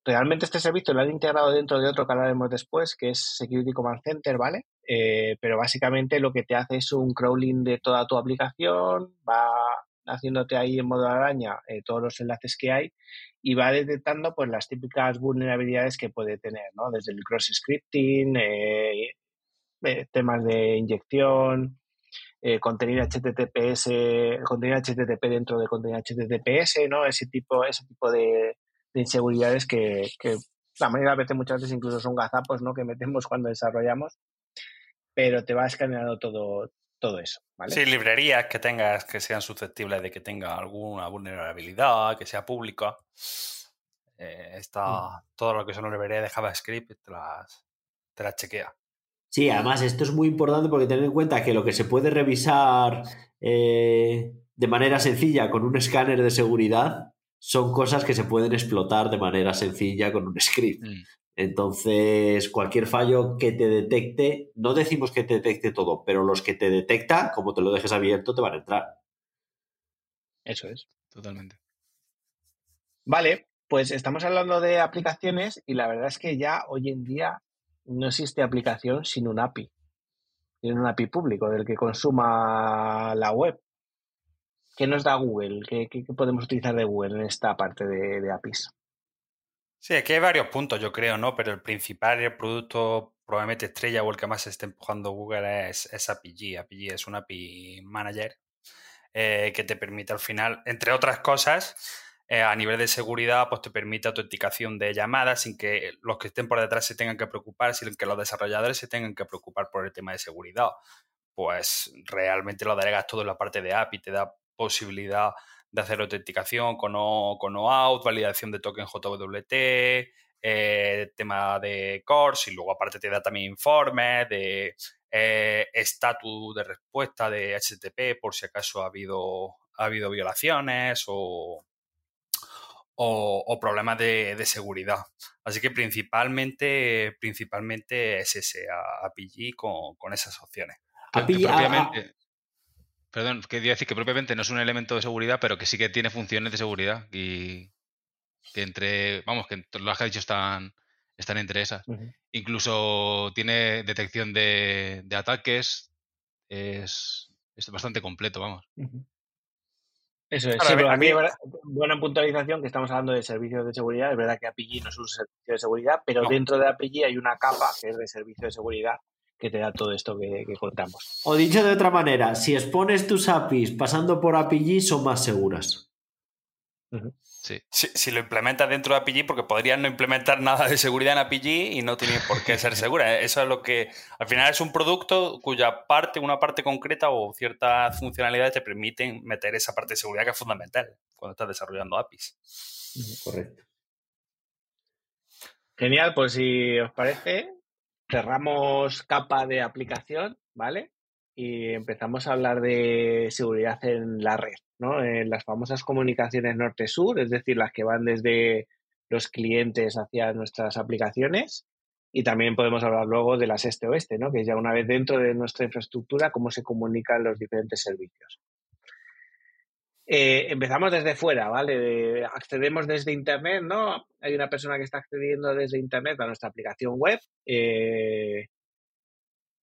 Realmente 0.04 0.46
este 0.46 0.60
servicio 0.60 0.94
lo 0.94 1.02
han 1.02 1.12
integrado 1.12 1.52
dentro 1.52 1.80
de 1.80 1.88
otro 1.88 2.08
que 2.08 2.14
hablaremos 2.14 2.50
después, 2.50 2.96
que 2.96 3.12
es 3.12 3.36
Security 3.38 3.72
Command 3.72 4.02
Center, 4.04 4.38
¿vale? 4.38 4.66
Eh, 4.88 5.38
pero 5.40 5.58
básicamente 5.58 6.20
lo 6.20 6.34
que 6.34 6.44
te 6.44 6.56
hace 6.56 6.78
es 6.78 6.92
un 6.92 7.14
crawling 7.14 7.64
de 7.64 7.78
toda 7.78 8.08
tu 8.08 8.18
aplicación, 8.18 9.16
va 9.28 9.48
haciéndote 10.08 10.58
ahí 10.58 10.80
en 10.80 10.88
modo 10.88 11.08
araña 11.08 11.60
eh, 11.68 11.82
todos 11.86 12.02
los 12.02 12.20
enlaces 12.20 12.58
que 12.58 12.72
hay 12.72 12.92
y 13.42 13.56
va 13.56 13.72
detectando 13.72 14.34
pues 14.36 14.50
las 14.50 14.68
típicas 14.68 15.20
vulnerabilidades 15.20 15.98
que 15.98 16.10
puede 16.10 16.38
tener, 16.38 16.66
¿no? 16.76 16.92
Desde 16.92 17.14
el 17.14 17.24
cross 17.24 17.50
scripting, 17.54 18.36
eh, 18.38 19.12
eh, 19.84 20.06
temas 20.12 20.44
de 20.44 20.78
inyección, 20.78 21.80
eh, 22.42 22.60
contenido 22.60 23.04
HTTPS, 23.04 24.44
contenido 24.44 24.80
HTTP 24.80 25.28
dentro 25.28 25.60
de 25.60 25.68
contenido 25.68 26.00
HTTPS, 26.00 26.88
¿no? 26.90 27.06
Ese 27.06 27.28
tipo, 27.28 27.64
ese 27.66 27.86
tipo 27.86 28.12
de, 28.12 28.58
de 28.94 29.02
inseguridades 29.02 29.66
que, 29.66 30.10
que 30.20 30.38
la 30.80 30.90
mayoría 30.90 31.12
de 31.12 31.18
veces, 31.18 31.38
muchas 31.38 31.62
veces 31.62 31.76
incluso 31.76 32.00
son 32.00 32.16
gazapos, 32.16 32.62
¿no? 32.62 32.74
Que 32.74 32.84
metemos 32.84 33.28
cuando 33.28 33.50
desarrollamos, 33.50 34.18
pero 35.14 35.44
te 35.44 35.54
va 35.54 35.68
escaneando 35.68 36.18
todo, 36.18 36.72
todo 37.00 37.20
eso, 37.20 37.42
¿vale? 37.58 37.74
Sí, 37.74 37.86
librerías 37.86 38.46
que 38.46 38.60
tengas 38.60 39.06
que 39.06 39.20
sean 39.20 39.42
susceptibles 39.42 40.02
de 40.02 40.12
que 40.12 40.22
tenga 40.22 40.56
alguna 40.56 41.08
vulnerabilidad, 41.08 42.18
que 42.18 42.26
sea 42.26 42.46
pública. 42.46 42.98
Eh, 44.18 44.58
está 44.58 45.24
todo 45.36 45.54
lo 45.54 45.66
que 45.66 45.74
son 45.74 45.92
librerías 45.92 46.24
de 46.24 46.30
JavaScript 46.30 46.92
te 47.04 47.12
las, 47.12 47.66
te 48.14 48.24
las 48.24 48.36
chequea. 48.36 48.74
Sí, 49.30 49.50
además 49.50 49.82
esto 49.82 50.04
es 50.04 50.12
muy 50.12 50.28
importante 50.28 50.70
porque 50.70 50.86
tener 50.86 51.06
en 51.06 51.14
cuenta 51.14 51.44
que 51.44 51.54
lo 51.54 51.64
que 51.64 51.72
se 51.72 51.86
puede 51.86 52.10
revisar 52.10 53.04
eh, 53.40 54.34
de 54.56 54.68
manera 54.68 55.00
sencilla 55.00 55.50
con 55.50 55.64
un 55.64 55.78
escáner 55.78 56.22
de 56.22 56.30
seguridad 56.30 57.14
son 57.44 57.74
cosas 57.74 58.06
que 58.06 58.14
se 58.14 58.24
pueden 58.24 58.54
explotar 58.54 59.10
de 59.10 59.18
manera 59.18 59.56
sencilla 59.56 60.12
con 60.12 60.28
un 60.28 60.40
script. 60.40 60.86
Mm. 60.86 61.04
Entonces, 61.36 62.52
cualquier 62.52 62.86
fallo 62.86 63.36
que 63.40 63.52
te 63.52 63.68
detecte, 63.68 64.52
no 64.54 64.76
decimos 64.76 65.12
que 65.12 65.24
te 65.24 65.36
detecte 65.36 65.72
todo, 65.72 66.04
pero 66.06 66.24
los 66.24 66.44
que 66.44 66.54
te 66.54 66.70
detecta, 66.70 67.32
como 67.34 67.56
te 67.56 67.62
lo 67.62 67.72
dejes 67.72 67.92
abierto, 67.94 68.36
te 68.36 68.42
van 68.42 68.54
a 68.54 68.58
entrar. 68.58 68.84
Eso 70.44 70.68
es. 70.68 70.88
Totalmente. 71.10 71.58
Vale, 73.06 73.48
pues 73.68 73.90
estamos 73.90 74.24
hablando 74.24 74.62
de 74.62 74.80
aplicaciones 74.80 75.64
y 75.66 75.74
la 75.74 75.88
verdad 75.88 76.08
es 76.08 76.20
que 76.20 76.38
ya 76.38 76.66
hoy 76.68 76.90
en 76.90 77.04
día 77.04 77.42
no 77.86 78.06
existe 78.06 78.44
aplicación 78.44 79.04
sin 79.04 79.28
un 79.28 79.40
API, 79.40 79.72
sin 80.62 80.78
un 80.78 80.86
API 80.86 81.08
público 81.08 81.50
del 81.50 81.66
que 81.66 81.74
consuma 81.74 83.16
la 83.16 83.32
web. 83.32 83.60
¿Qué 84.76 84.88
nos 84.88 85.04
da 85.04 85.16
Google? 85.16 85.62
¿Qué, 85.68 86.06
podemos 86.16 86.46
utilizar 86.46 86.76
de 86.76 86.84
Google 86.84 87.20
en 87.20 87.26
esta 87.26 87.56
parte 87.56 87.86
de, 87.86 88.32
APIs? 88.32 88.70
Sí, 89.80 89.96
aquí 89.96 90.14
hay 90.14 90.20
varios 90.20 90.48
puntos, 90.48 90.80
yo 90.80 90.92
creo, 90.92 91.18
¿no? 91.18 91.36
Pero 91.36 91.52
el 91.52 91.62
principal 91.62 92.22
y 92.22 92.26
el 92.26 92.38
producto 92.38 93.16
probablemente 93.26 93.66
estrella 93.66 94.04
o 94.04 94.12
el 94.12 94.18
que 94.18 94.28
más 94.28 94.46
está 94.48 94.66
empujando 94.66 95.12
Google 95.12 95.70
es, 95.70 95.92
es 95.92 96.10
API. 96.10 96.58
API 96.58 96.88
es 96.90 97.08
un 97.08 97.16
API 97.16 97.82
Manager 97.84 98.38
eh, 99.14 99.52
que 99.56 99.64
te 99.64 99.76
permite 99.76 100.14
al 100.14 100.20
final, 100.20 100.62
entre 100.66 100.92
otras 100.94 101.20
cosas, 101.20 101.76
eh, 102.28 102.42
a 102.42 102.56
nivel 102.56 102.78
de 102.78 102.88
seguridad, 102.88 103.50
pues 103.50 103.62
te 103.62 103.72
permite 103.72 104.08
autenticación 104.08 104.80
de 104.80 104.94
llamadas 104.94 105.42
sin 105.42 105.58
que 105.58 105.92
los 106.02 106.18
que 106.18 106.30
estén 106.30 106.48
por 106.48 106.62
detrás 106.62 106.86
se 106.86 106.96
tengan 106.96 107.18
que 107.18 107.28
preocupar, 107.28 107.76
sin 107.76 107.94
que 107.96 108.06
los 108.06 108.18
desarrolladores 108.18 108.78
se 108.78 108.88
tengan 108.88 109.14
que 109.16 109.26
preocupar 109.26 109.70
por 109.70 109.86
el 109.86 109.92
tema 109.92 110.14
de 110.14 110.20
seguridad. 110.20 110.70
Pues 111.36 111.92
realmente 112.06 112.64
lo 112.64 112.76
delegas 112.76 113.06
todo 113.08 113.22
en 113.22 113.28
la 113.28 113.38
parte 113.38 113.62
de 113.62 113.74
API, 113.74 114.00
te 114.00 114.12
da 114.12 114.34
posibilidad 114.62 115.32
de 115.72 115.82
hacer 115.82 116.00
autenticación 116.02 116.78
con, 116.78 116.94
o, 116.96 117.38
con 117.40 117.56
OAuth, 117.56 118.04
validación 118.04 118.52
de 118.52 118.60
token 118.60 118.86
JWT, 118.86 119.54
eh, 120.44 121.12
tema 121.16 121.60
de 121.60 122.04
cores 122.06 122.48
y 122.48 122.54
luego 122.54 122.72
aparte 122.72 123.00
te 123.00 123.10
da 123.10 123.22
también 123.22 123.52
informes 123.52 124.30
de 124.30 124.76
eh, 125.10 125.68
estatus 125.74 126.56
de 126.56 126.64
respuesta 126.64 127.30
de 127.30 127.56
HTTP 127.56 128.20
por 128.22 128.36
si 128.36 128.46
acaso 128.46 128.84
ha 128.84 128.88
habido, 128.88 129.56
ha 129.78 129.86
habido 129.86 130.12
violaciones 130.12 131.06
o, 131.08 131.66
o, 132.96 133.44
o 133.48 133.60
problemas 133.60 133.98
de, 133.98 134.36
de, 134.36 134.46
seguridad. 134.46 135.00
Así 135.44 135.60
que 135.60 135.72
principalmente, 135.72 137.18
principalmente 137.20 138.20
es 138.20 138.36
ese 138.36 138.68
API 139.04 139.54
con, 139.54 139.96
con 139.96 140.14
esas 140.14 140.40
opciones. 140.40 140.78
Perdón, 143.12 143.42
quería 143.48 143.74
decir 143.74 143.88
que 143.88 143.96
propiamente 143.96 144.36
no 144.36 144.42
es 144.42 144.50
un 144.50 144.60
elemento 144.60 144.96
de 144.96 145.02
seguridad, 145.02 145.40
pero 145.42 145.58
que 145.58 145.66
sí 145.66 145.78
que 145.78 145.90
tiene 145.90 146.10
funciones 146.10 146.52
de 146.52 146.58
seguridad 146.58 147.08
y 147.12 147.70
que 148.54 148.64
entre, 148.64 149.22
vamos, 149.22 149.48
que 149.48 149.64
las 149.80 149.98
que 149.98 150.04
has 150.04 150.10
dicho 150.10 150.20
están, 150.20 150.74
están 151.18 151.38
entre 151.38 151.62
esas. 151.62 151.88
Uh 151.88 151.94
-huh. 151.94 152.16
Incluso 152.32 153.32
tiene 153.36 153.84
detección 153.84 154.34
de, 154.34 155.02
de 155.04 155.16
ataques, 155.16 155.92
es, 156.50 157.32
es, 157.56 157.70
bastante 157.70 158.02
completo, 158.02 158.40
vamos. 158.40 158.66
Uh 158.76 158.84
-huh. 158.84 159.06
Eso 160.30 160.50
es, 160.50 160.56
sí, 160.64 160.74
a 160.74 160.96
mí, 160.96 161.10
buena 161.64 162.00
puntualización 162.00 162.62
que 162.62 162.68
estamos 162.68 162.90
hablando 162.90 163.12
de 163.12 163.22
servicios 163.22 163.66
de 163.66 163.74
seguridad. 163.74 164.12
Es 164.12 164.18
verdad 164.18 164.40
que 164.40 164.48
API 164.48 164.80
no 164.80 164.88
es 164.88 164.98
un 164.98 165.08
servicio 165.08 165.54
de 165.54 165.58
seguridad, 165.60 166.02
pero 166.06 166.24
no. 166.24 166.30
dentro 166.30 166.58
de 166.58 166.70
API 166.70 167.04
hay 167.04 167.18
una 167.18 167.38
capa 167.38 167.70
que 167.82 167.90
es 167.90 167.98
de 167.98 168.08
servicio 168.08 168.46
de 168.46 168.52
seguridad 168.52 168.96
que 169.42 169.50
te 169.50 169.58
da 169.58 169.74
todo 169.74 169.92
esto 169.92 170.18
que, 170.18 170.44
que, 170.46 170.54
contamos. 170.54 171.20
O 171.24 171.36
dicho 171.36 171.64
de 171.64 171.72
otra 171.72 171.90
manera, 171.90 172.36
si 172.36 172.54
expones 172.54 173.08
tus 173.08 173.28
APIs 173.28 173.72
pasando 173.72 174.22
por 174.22 174.36
API, 174.36 174.80
son 174.80 175.04
más 175.04 175.24
seguras. 175.24 175.92
Si, 177.72 178.12
lo 178.12 178.20
implementas 178.20 178.70
dentro 178.70 178.94
de 178.94 179.02
APG, 179.02 179.26
porque 179.26 179.44
podrías 179.44 179.80
no 179.80 179.88
implementar 179.88 180.42
nada 180.42 180.68
de 180.68 180.78
seguridad 180.78 181.14
en 181.14 181.20
APG 181.20 181.46
y 181.74 181.82
no 181.82 181.98
tiene 181.98 182.20
por 182.28 182.44
qué 182.44 182.58
ser 182.60 182.76
segura. 182.76 183.20
Eso 183.20 183.42
es 183.42 183.48
lo 183.48 183.64
que. 183.64 183.90
Al 184.20 184.28
final 184.28 184.52
es 184.52 184.62
un 184.62 184.72
producto 184.72 185.40
cuya 185.42 185.88
parte, 185.88 186.20
una 186.20 186.38
parte 186.38 186.64
concreta 186.64 187.10
o 187.10 187.34
ciertas 187.34 187.98
funcionalidades 187.98 188.54
te 188.54 188.62
permiten 188.62 189.24
meter 189.24 189.56
esa 189.56 189.74
parte 189.74 189.94
de 189.94 189.98
seguridad 189.98 190.24
que 190.24 190.32
es 190.32 190.38
fundamental 190.38 190.96
cuando 191.16 191.32
estás 191.32 191.48
desarrollando 191.48 191.98
APIs. 191.98 192.38
Correcto. 193.24 193.64
Genial, 195.78 196.14
pues 196.14 196.34
si 196.34 196.78
os 196.78 196.92
parece, 196.92 197.50
cerramos 198.12 199.04
capa 199.04 199.48
de 199.48 199.62
aplicación, 199.62 200.38
¿vale? 200.54 200.92
Y 201.34 201.70
empezamos 201.70 202.28
a 202.28 202.34
hablar 202.34 202.62
de 202.62 203.28
seguridad 203.30 203.84
en 203.86 204.20
la 204.20 204.38
red. 204.38 204.54
En 204.80 205.30
las 205.30 205.46
famosas 205.46 205.84
comunicaciones 205.84 206.56
norte-sur, 206.56 207.20
es 207.20 207.30
decir, 207.30 207.56
las 207.56 207.72
que 207.72 207.84
van 207.84 208.04
desde 208.04 208.68
los 209.10 209.30
clientes 209.30 209.96
hacia 209.96 210.34
nuestras 210.34 210.78
aplicaciones. 210.78 211.66
Y 212.14 212.24
también 212.24 212.56
podemos 212.58 212.84
hablar 212.84 213.06
luego 213.06 213.38
de 213.38 213.48
las 213.48 213.64
este-oeste, 213.64 214.18
¿no? 214.18 214.32
Que 214.32 214.44
ya 214.44 214.58
una 214.58 214.74
vez 214.74 214.86
dentro 214.86 215.18
de 215.18 215.34
nuestra 215.34 215.66
infraestructura, 215.66 216.32
cómo 216.32 216.52
se 216.52 216.62
comunican 216.62 217.24
los 217.24 217.40
diferentes 217.40 217.82
servicios. 217.82 218.40
Eh, 220.14 220.52
empezamos 220.52 220.92
desde 220.92 221.16
fuera, 221.16 221.48
¿vale? 221.48 222.26
accedemos 222.26 222.86
desde 222.86 223.14
Internet, 223.14 223.64
¿no? 223.64 224.08
Hay 224.20 224.36
una 224.36 224.50
persona 224.50 224.76
que 224.76 224.84
está 224.84 224.98
accediendo 224.98 225.56
desde 225.56 225.80
Internet 225.80 226.20
a 226.20 226.28
nuestra 226.28 226.50
aplicación 226.50 226.96
web. 226.98 227.18
Eh, 227.46 228.50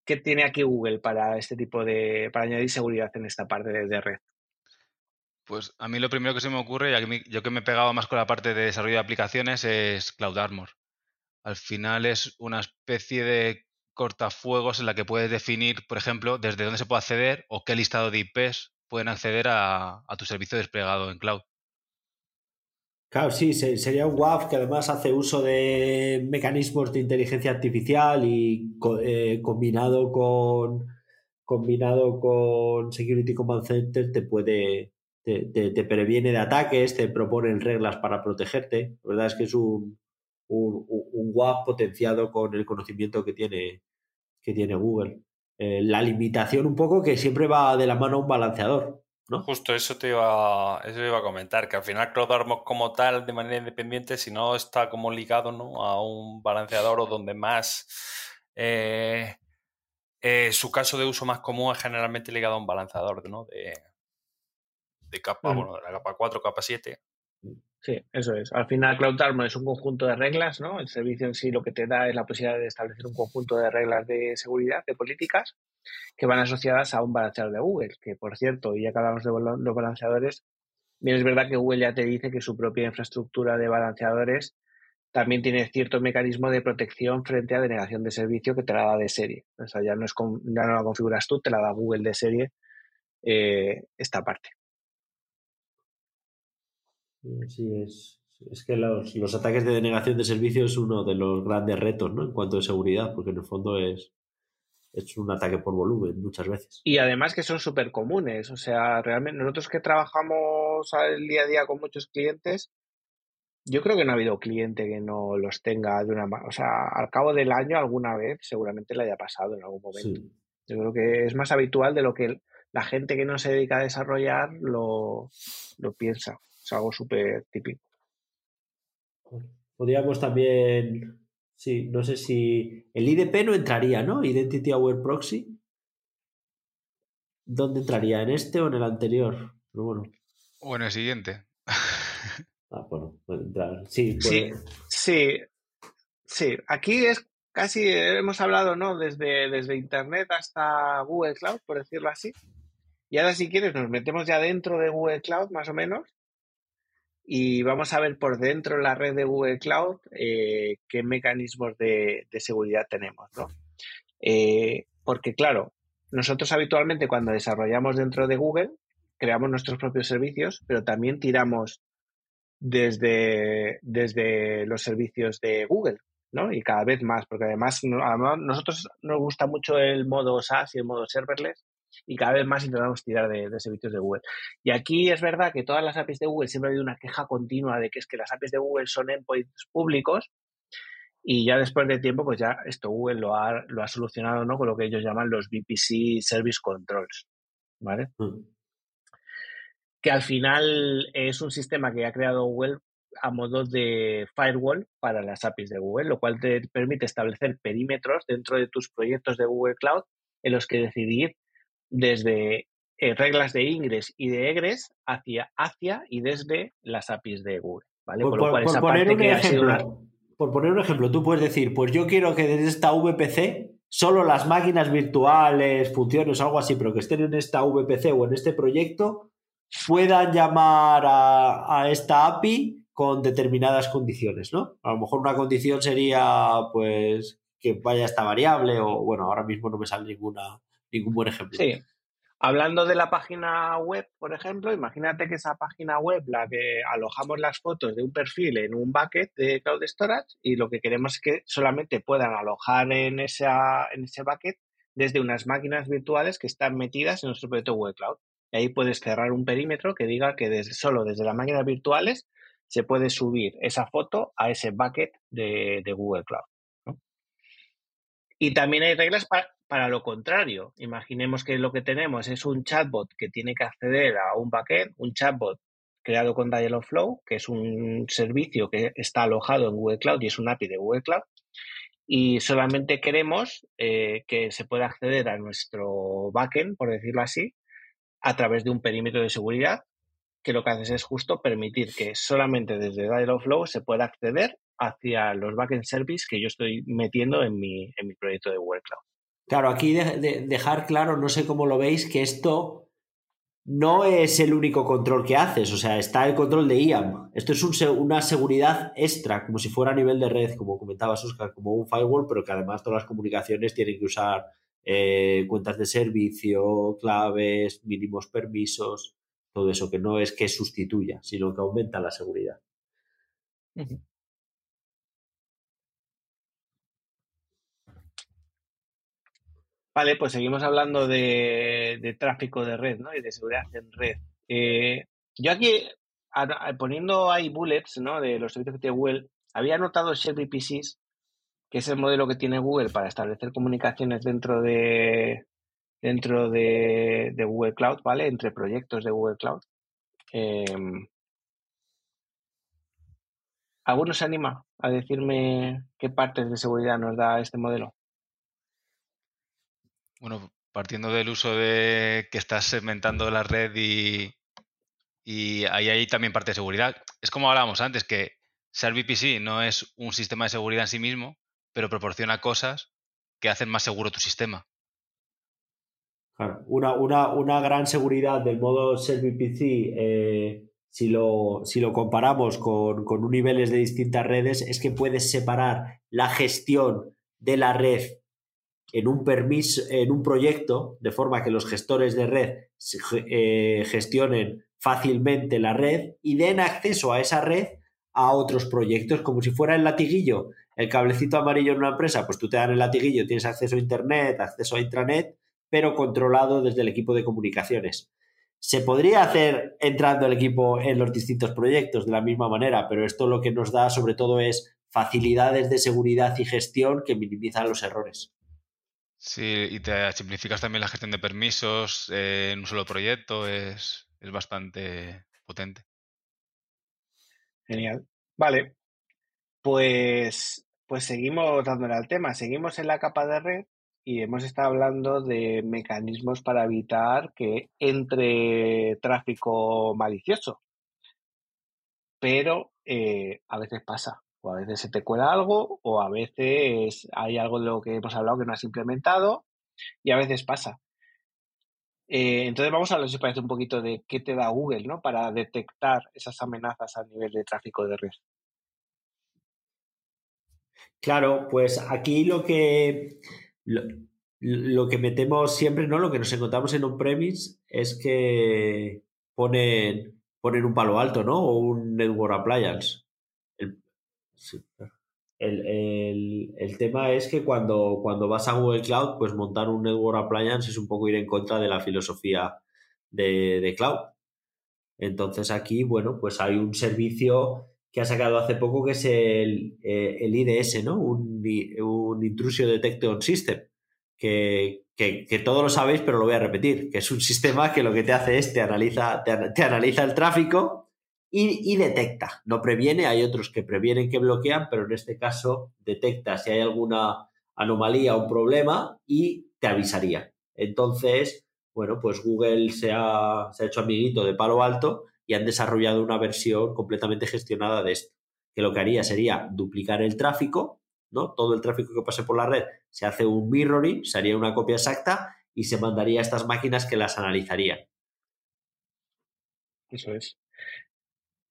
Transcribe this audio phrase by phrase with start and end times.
[0.03, 4.01] ¿Qué tiene aquí Google para este tipo de, para añadir seguridad en esta parte de
[4.01, 4.17] red?
[5.45, 7.93] Pues a mí lo primero que se me ocurre, y yo que me he pegado
[7.93, 10.69] más con la parte de desarrollo de aplicaciones, es Cloud Armor.
[11.43, 16.63] Al final es una especie de cortafuegos en la que puedes definir, por ejemplo, desde
[16.63, 21.11] dónde se puede acceder o qué listado de IPs pueden acceder a, tu servicio desplegado
[21.11, 21.41] en cloud.
[23.11, 28.75] Claro, sí, sería un WAF que además hace uso de mecanismos de inteligencia artificial y
[29.01, 30.85] eh, combinado con
[31.43, 34.93] combinado con Security Command Center te puede
[35.23, 38.97] te, previene de ataques, te proponen reglas para protegerte.
[39.03, 39.97] La verdad es que es un,
[40.47, 43.81] un, WAP potenciado con el conocimiento que tiene,
[44.41, 45.21] que tiene Google.
[45.61, 49.03] Eh, la limitación un poco que siempre va de la mano a un balanceador.
[49.27, 49.43] ¿no?
[49.43, 53.33] Justo eso te iba, eso iba a comentar, que al final CloudArmor como tal, de
[53.33, 55.83] manera independiente, si no está como ligado ¿no?
[55.83, 57.87] a un balanceador o donde más...
[58.55, 59.35] Eh,
[60.21, 63.45] eh, su caso de uso más común es generalmente ligado a un balanceador ¿no?
[63.45, 63.73] de,
[65.01, 67.01] de capa, bueno, de la capa 4, capa 7.
[67.81, 68.51] Sí, eso es.
[68.51, 70.79] Al final, Cloud Armor es un conjunto de reglas, ¿no?
[70.81, 73.55] El servicio en sí lo que te da es la posibilidad de establecer un conjunto
[73.55, 75.55] de reglas de seguridad, de políticas,
[76.17, 79.31] que van asociadas a un balanceador de Google, que por cierto, ya que hablamos de
[79.31, 80.43] los balanceadores,
[80.99, 84.55] bien es verdad que Google ya te dice que su propia infraestructura de balanceadores
[85.11, 88.97] también tiene cierto mecanismo de protección frente a denegación de servicio que te la da
[88.97, 89.45] de serie.
[89.57, 92.13] O sea, ya no, es ya no la configuras tú, te la da Google de
[92.13, 92.51] serie
[93.23, 94.49] eh, esta parte.
[97.47, 98.21] Sí, es,
[98.51, 102.13] es que los, los, ataques de denegación de servicio es uno de los grandes retos,
[102.13, 102.23] ¿no?
[102.23, 104.13] En cuanto a seguridad, porque en el fondo es,
[104.93, 106.81] es un ataque por volumen muchas veces.
[106.83, 111.47] Y además que son súper comunes, o sea, realmente nosotros que trabajamos al día a
[111.47, 112.71] día con muchos clientes,
[113.65, 116.87] yo creo que no ha habido cliente que no los tenga de una o sea,
[116.91, 120.21] al cabo del año alguna vez seguramente le haya pasado en algún momento.
[120.67, 123.77] Yo creo que es más habitual de lo que la gente que no se dedica
[123.77, 125.29] a desarrollar lo,
[125.77, 126.39] lo piensa.
[126.69, 127.81] Es algo súper típico.
[129.75, 131.19] Podríamos también,
[131.55, 134.23] sí, no sé si el IDP no entraría, ¿no?
[134.23, 135.59] Identity Aware Proxy.
[137.43, 138.21] ¿Dónde entraría?
[138.21, 139.55] ¿En este o en el anterior?
[139.73, 140.03] bueno.
[140.59, 141.47] O en el siguiente.
[141.65, 143.83] ah, bueno, puede entrar.
[143.87, 144.51] Sí, sí,
[144.89, 145.39] sí,
[146.25, 146.57] sí.
[146.67, 148.95] Aquí es casi, hemos hablado, ¿no?
[148.99, 152.31] Desde, desde Internet hasta Google Cloud, por decirlo así.
[153.09, 156.18] Y ahora, si quieres, nos metemos ya dentro de Google Cloud, más o menos,
[157.31, 161.77] y vamos a ver por dentro de la red de Google Cloud eh, qué mecanismos
[161.77, 163.49] de, seguridad tenemos, ¿no?
[164.19, 165.71] Eh, porque claro,
[166.11, 168.71] nosotros habitualmente cuando desarrollamos dentro de Google,
[169.15, 171.83] creamos nuestros propios servicios, pero también tiramos
[172.59, 175.99] desde, desde los servicios de Google,
[176.31, 176.51] ¿no?
[176.51, 180.79] Y cada vez más, porque además, además nosotros nos gusta mucho el modo SaaS y
[180.79, 181.63] el modo serverless,
[182.05, 184.21] y cada vez más intentamos tirar de, servicios de Google.
[184.63, 187.25] Y aquí es verdad que todas las APIs de Google siempre ha habido una queja
[187.27, 190.29] continua de que es que las APIs de Google son endpoints públicos
[191.23, 194.57] y ya después de tiempo, pues ya esto Google lo ha, lo ha solucionado ¿no?
[194.57, 197.27] con lo que ellos llaman los VPC Service Controls.
[197.81, 198.07] ¿Vale?
[198.17, 198.41] Mm.
[200.01, 202.77] Que al final es un sistema que ha creado Google
[203.21, 208.23] a modo de firewall para las APIs de Google, lo cual te permite establecer perímetros
[208.27, 210.03] dentro de tus proyectos de Google Cloud
[210.43, 211.35] en los que decidir
[211.89, 212.67] desde
[212.97, 217.85] eh, reglas de ingres y de egres hacia, hacia y desde las APIs de Google.
[218.05, 218.23] ¿vale?
[218.23, 218.39] Por,
[218.81, 220.01] poner un ejemplo,
[220.37, 224.23] por poner un ejemplo, tú puedes decir, pues yo quiero que desde esta VPC solo
[224.23, 228.33] las máquinas virtuales, funciones o algo así, pero que estén en esta VPC o en
[228.33, 229.31] este proyecto,
[229.87, 234.77] puedan llamar a, a, esta API con determinadas condiciones, ¿no?
[234.83, 239.69] A lo mejor una condición sería, pues, que vaya esta variable o, bueno, ahora mismo
[239.69, 240.59] no me sale ninguna,
[240.91, 241.57] ningún buen ejemplo.
[241.57, 241.81] Sí.
[242.41, 247.37] Hablando de la página web, por ejemplo, imagínate que esa página web, la que alojamos
[247.37, 251.15] las fotos de un perfil en un bucket de Cloud Storage y lo que queremos
[251.15, 254.55] es que solamente puedan alojar en, esa, en ese bucket
[254.95, 258.17] desde unas máquinas virtuales que están metidas en nuestro proyecto Google Cloud.
[258.51, 262.25] Y ahí puedes cerrar un perímetro que diga que solo desde las máquinas virtuales
[262.67, 266.97] se puede subir esa foto a ese bucket de, Google Cloud.
[268.37, 272.63] Y también hay reglas para, para lo contrario, imaginemos que lo que tenemos es un
[272.63, 275.59] chatbot que tiene que acceder a un backend, un chatbot
[276.03, 280.39] creado con Dialogflow, que es un servicio que está alojado en Google Cloud y es
[280.39, 281.21] un API de Google Cloud,
[282.07, 287.53] y solamente queremos eh, que se pueda acceder a nuestro backend, por decirlo así,
[288.21, 289.83] a través de un perímetro de seguridad,
[290.43, 295.35] que lo que hace es justo permitir que solamente desde Dialogflow se pueda acceder hacia
[295.35, 299.08] los backend service que yo estoy metiendo en mi, en mi proyecto de Google Cloud.
[299.49, 302.87] Claro, aquí de, dejar claro, no sé cómo lo veis, que esto
[303.65, 307.31] no es el único control que haces, o sea, está el control de IAM.
[307.33, 311.51] Esto es una seguridad extra, como si fuera a nivel de red, como comentabas, Oscar,
[311.55, 314.45] como un firewall, pero que además todas las comunicaciones tienen que usar
[314.83, 319.15] eh, cuentas de servicio, claves, mínimos permisos,
[319.51, 322.59] todo eso, que no es que sustituya, sino que aumenta la seguridad.
[329.99, 333.13] Vale, pues seguimos hablando de, tráfico de red ¿no?
[333.13, 334.15] y de seguridad en red.
[334.47, 335.03] Eh,
[335.37, 335.89] yo aquí,
[336.77, 338.21] poniendo ahí bullets ¿no?
[338.21, 341.01] de los servicios que tiene Google, había notado ShareVPCs,
[341.69, 345.43] que es el modelo que tiene Google para establecer comunicaciones dentro de
[346.01, 348.27] dentro de, Google Cloud, ¿vale?
[348.27, 349.59] Entre proyectos de Google Cloud.
[350.31, 351.09] Em,
[353.83, 357.93] ¿Alguno se anima a decirme qué partes de seguridad nos da este modelo?
[360.19, 364.33] Bueno, partiendo del uso de que estás segmentando la red y,
[365.23, 366.95] y ahí hay también parte de seguridad.
[367.21, 368.33] Es como hablábamos antes, que
[368.73, 371.37] VPC no es un sistema de seguridad en sí mismo,
[371.73, 372.93] pero proporciona cosas
[373.39, 374.67] que hacen más seguro tu sistema.
[376.35, 382.57] Claro, una, una, una gran seguridad del modo ServVPC, eh, si, lo, si lo comparamos
[382.57, 388.01] con, con niveles de distintas redes, es que puedes separar la gestión de la red
[388.91, 392.49] en un permiso, en un proyecto, de forma que los gestores de red
[393.13, 397.67] eh, gestionen fácilmente la red y den acceso a esa red
[398.13, 402.37] a otros proyectos, como si fuera el latiguillo, el cablecito amarillo en una empresa, pues
[402.37, 405.37] tú te dan el latiguillo, tienes acceso a Internet, acceso a intranet,
[405.69, 408.11] pero controlado desde el equipo de comunicaciones.
[408.59, 413.05] Se podría hacer entrando el equipo en los distintos proyectos de la misma manera, pero
[413.05, 417.69] esto lo que nos da sobre todo es facilidades de seguridad y gestión que minimizan
[417.69, 418.33] los errores.
[419.21, 424.07] Sí, y te simplificas también la gestión de permisos eh, en un solo proyecto, es,
[424.31, 425.81] bastante potente.
[427.65, 428.07] Genial.
[428.37, 428.77] Vale.
[429.61, 432.33] Pues, pues seguimos dándole al tema.
[432.33, 433.65] Seguimos en la capa de red
[434.05, 440.61] y hemos estado hablando de mecanismos para evitar que entre tráfico malicioso.
[442.19, 444.21] Pero eh, a veces pasa.
[444.41, 447.95] O a veces se te cuela algo, o a veces hay algo de lo que
[447.95, 449.45] hemos hablado que no has implementado,
[450.03, 450.79] y a veces pasa.
[452.07, 454.99] Eh, entonces vamos a hablar, si parece, un poquito de qué te da Google, ¿no?
[455.01, 458.09] Para detectar esas amenazas a nivel de tráfico de red.
[460.99, 463.19] Claro, pues aquí lo que
[464.39, 465.99] lo, que metemos siempre, ¿no?
[465.99, 469.03] Lo que nos encontramos en un premise es que
[469.35, 471.39] ponen, ponen un palo alto, ¿no?
[471.39, 473.03] O un network appliance.
[475.39, 480.69] El, tema es que cuando, cuando vas a Google Cloud, pues montar un Network Appliance
[480.69, 482.55] es un poco ir en contra de la filosofía
[483.09, 483.99] de, Cloud.
[484.97, 489.77] Entonces aquí, bueno, pues hay un servicio que ha sacado hace poco que es el,
[489.81, 490.99] eh, el IDS, ¿no?
[490.99, 491.41] Un,
[491.81, 493.61] un Intrusion Detection System,
[494.17, 497.81] que, que, todos lo sabéis, pero lo voy a repetir, que es un sistema que
[497.81, 500.88] lo que te hace es te analiza, te analiza el tráfico
[501.31, 502.41] y, detecta.
[502.45, 506.61] No previene, hay otros que previenen que bloquean, pero en este caso detecta si hay
[506.61, 510.33] alguna anomalía o problema y te avisaría.
[510.55, 515.45] Entonces, bueno, pues Google se ha, se ha hecho amiguito de palo alto y han
[515.45, 518.15] desarrollado una versión completamente gestionada de esto.
[518.55, 521.33] Que lo que haría sería duplicar el tráfico, ¿no?
[521.33, 524.55] Todo el tráfico que pase por la red se hace un mirroring, se haría una
[524.55, 527.79] copia exacta y se mandaría a estas máquinas que las analizarían.
[529.89, 530.37] Eso es.